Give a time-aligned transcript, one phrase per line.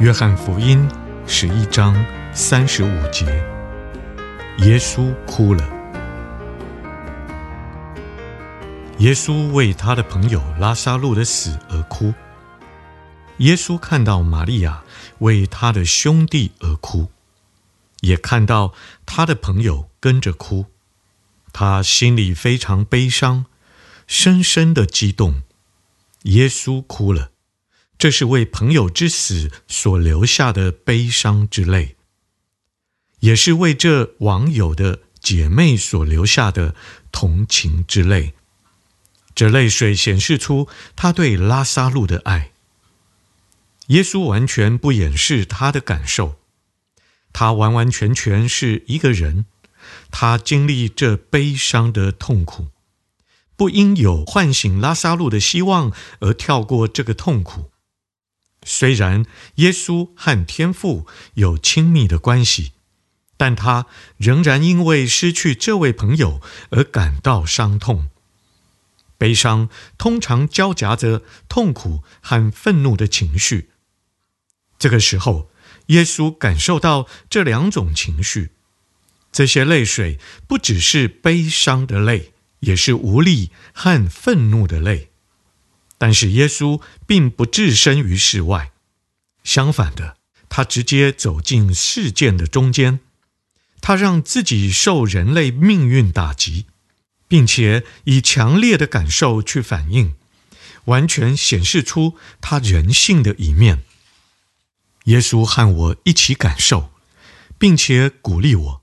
[0.00, 0.88] 约翰福音
[1.26, 1.94] 十一章
[2.32, 3.26] 三十五节，
[4.60, 5.62] 耶稣哭了。
[9.00, 12.14] 耶稣为他的朋友拉撒路的死而哭。
[13.40, 14.84] 耶稣看到玛利亚
[15.18, 17.10] 为他的兄弟而哭，
[18.00, 18.72] 也看到
[19.04, 20.64] 他的朋友跟着哭，
[21.52, 23.44] 他心里非常悲伤，
[24.06, 25.42] 深深的激动。
[26.22, 27.29] 耶稣哭了。
[28.00, 31.96] 这是为朋友之死所留下的悲伤之泪，
[33.18, 36.74] 也是为这网友的姐妹所留下的
[37.12, 38.32] 同情之泪。
[39.34, 42.52] 这泪水显示出他对拉撒路的爱。
[43.88, 46.36] 耶稣完全不掩饰他的感受，
[47.34, 49.44] 他完完全全是一个人，
[50.10, 52.68] 他经历这悲伤的痛苦，
[53.56, 57.69] 不因有唤醒拉撒路的希望而跳过这个痛苦。
[58.64, 59.24] 虽然
[59.56, 62.72] 耶稣和天父有亲密的关系，
[63.36, 66.40] 但他仍然因为失去这位朋友
[66.70, 68.10] 而感到伤痛。
[69.16, 73.70] 悲伤通常交夹着痛苦和愤怒的情绪。
[74.78, 75.50] 这个时候，
[75.86, 78.52] 耶稣感受到这两种情绪。
[79.30, 85.09] 这些泪水不只是悲伤的泪，也是无力和愤怒的泪。
[86.00, 88.72] 但是耶稣并不置身于世外，
[89.44, 90.16] 相反的，
[90.48, 93.00] 他直接走进事件的中间，
[93.82, 96.64] 他让自己受人类命运打击，
[97.28, 100.14] 并且以强烈的感受去反应，
[100.86, 103.82] 完全显示出他人性的一面。
[105.04, 106.90] 耶稣和我一起感受，
[107.58, 108.82] 并且鼓励我，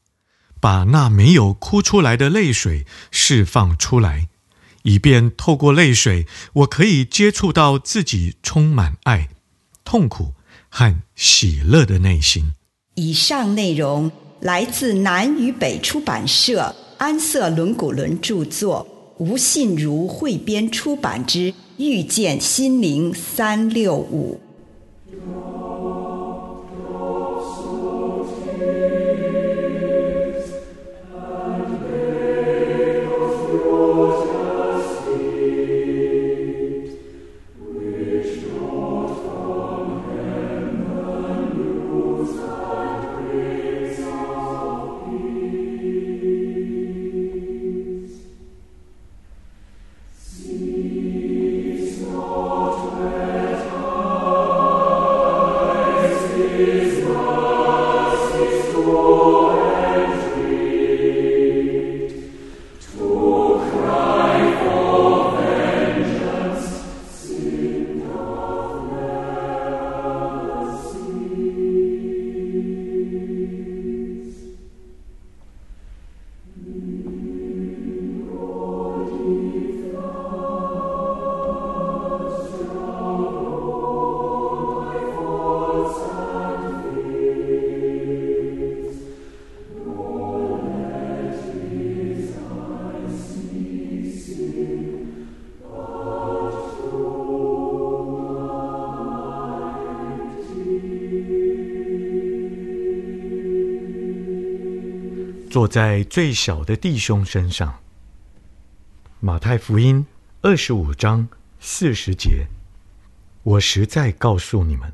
[0.59, 4.29] 把那没有哭出来的泪水释放出来。
[4.83, 9.29] 以便透过泪水，我可以接触到自己充满爱、
[9.83, 10.33] 痛苦
[10.69, 12.53] 和喜乐的内心。
[12.95, 14.11] 以上内容
[14.41, 24.39] 来自南与北出版社安瑟伦古伦著作，吴信如汇编出版之《遇见心灵三六五》。
[105.57, 107.81] 坐在最小的弟兄身上。
[109.19, 110.05] 马太福音
[110.41, 111.27] 二十五章
[111.59, 112.45] 四十节，
[113.41, 114.93] 我实在告诉你们，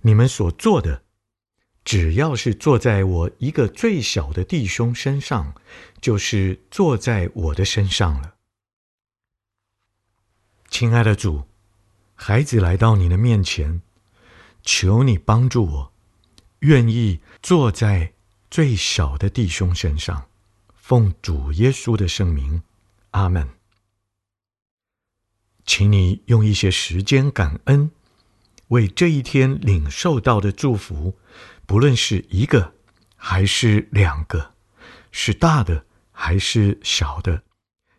[0.00, 1.02] 你们所做的，
[1.84, 5.52] 只要是坐在我一个最小的弟兄身上，
[6.00, 8.36] 就是坐在我的身上了。
[10.70, 11.42] 亲爱的主，
[12.14, 13.82] 孩子来到你的面前，
[14.62, 15.92] 求你帮助我，
[16.60, 18.14] 愿意坐在
[18.52, 20.28] 最小的弟兄身上，
[20.74, 22.62] 奉主耶稣的圣名，
[23.12, 23.48] 阿门。
[25.64, 27.90] 请你用一些时间感恩，
[28.68, 31.16] 为这一天领受到的祝福，
[31.64, 32.74] 不论是一个
[33.16, 34.52] 还是两个，
[35.10, 37.44] 是大的还是小的，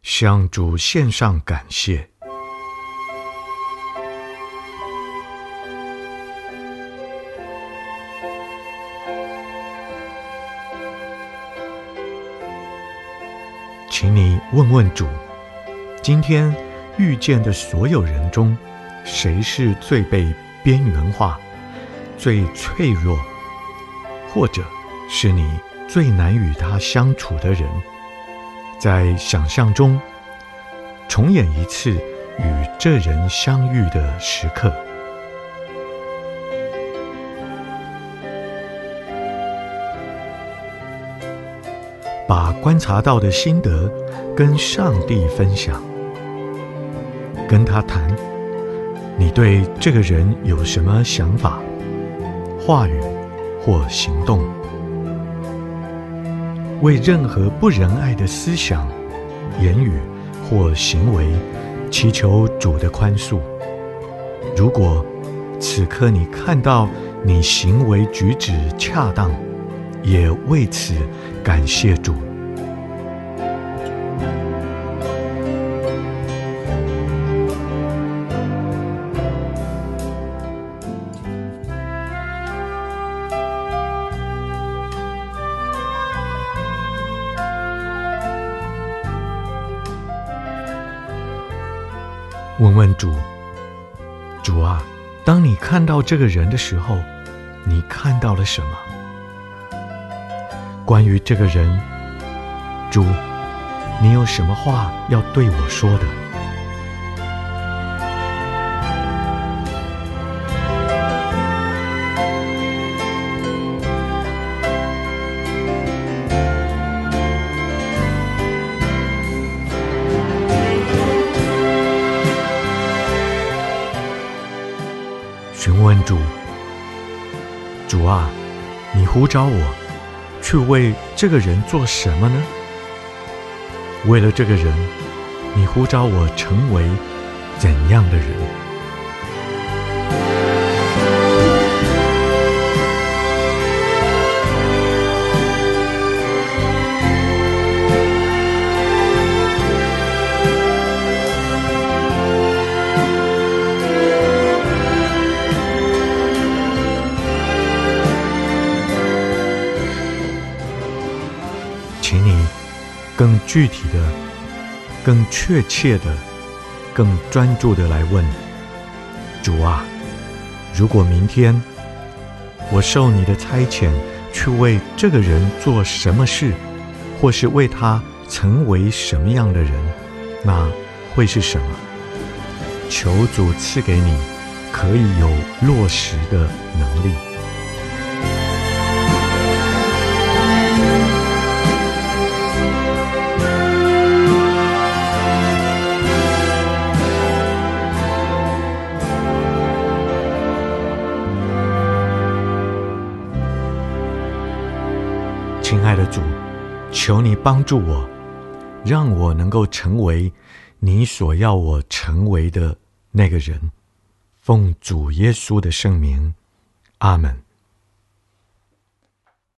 [0.03, 2.11] 向主献上感谢。
[13.93, 15.07] 请你问问主，
[16.01, 16.51] 今天
[16.97, 18.57] 遇见的所有人中，
[19.05, 21.39] 谁是最被边缘化、
[22.17, 23.15] 最脆弱，
[24.27, 24.63] 或者
[25.07, 27.69] 是你最难与他相处的人？
[28.79, 30.01] 在想象中，
[31.07, 34.73] 重演一次与这人相遇的时刻。
[42.33, 43.87] 把观察到的心得
[44.35, 45.79] 跟上帝分享，
[47.47, 48.09] 跟他谈，
[49.19, 51.59] 你对这个人有什么想法、
[52.59, 52.99] 话语
[53.63, 54.41] 或行动？
[56.81, 58.87] 为任何不仁爱的思想、
[59.61, 59.91] 言语
[60.49, 61.27] 或行为，
[61.91, 63.37] 祈求主的宽恕。
[64.57, 65.05] 如果
[65.59, 66.89] 此刻你看到
[67.23, 69.29] 你行为举止恰当，
[70.03, 70.93] 也为此
[71.43, 72.13] 感谢主。
[92.59, 93.13] 问问主，
[94.41, 94.81] 主啊，
[95.25, 96.97] 当你看到这个人的时候，
[97.65, 99.02] 你看到了什么？
[100.85, 101.79] 关于这个人，
[102.91, 103.05] 主，
[104.01, 106.05] 你有什么话要对我说的？
[125.53, 126.17] 询问主，
[127.87, 128.29] 主啊，
[128.93, 129.82] 你呼召我。
[130.43, 132.43] 去为这个人做什么呢？
[134.05, 134.71] 为了这个人，
[135.55, 136.83] 你呼召我成为
[137.57, 138.27] 怎样的人？
[163.53, 163.99] 具体的、
[165.05, 166.05] 更确切的、
[166.91, 168.25] 更专注的来问
[169.43, 169.85] 主啊，
[170.73, 171.61] 如果明天
[172.71, 173.91] 我受你的差遣
[174.33, 176.51] 去为这个人做什么事，
[177.21, 179.71] 或是为他成为什么样的人，
[180.43, 180.67] 那
[181.13, 181.67] 会是什么？
[182.89, 184.17] 求主赐给你
[184.71, 185.29] 可以有
[185.61, 187.32] 落实的能力。
[205.63, 206.21] 亲爱的主，
[206.91, 208.07] 求你帮助我，
[208.83, 210.31] 让我能够成为
[210.79, 212.77] 你所要我成为的
[213.11, 213.71] 那个人。
[214.41, 216.35] 奉主耶稣的圣名，
[216.97, 217.42] 阿门。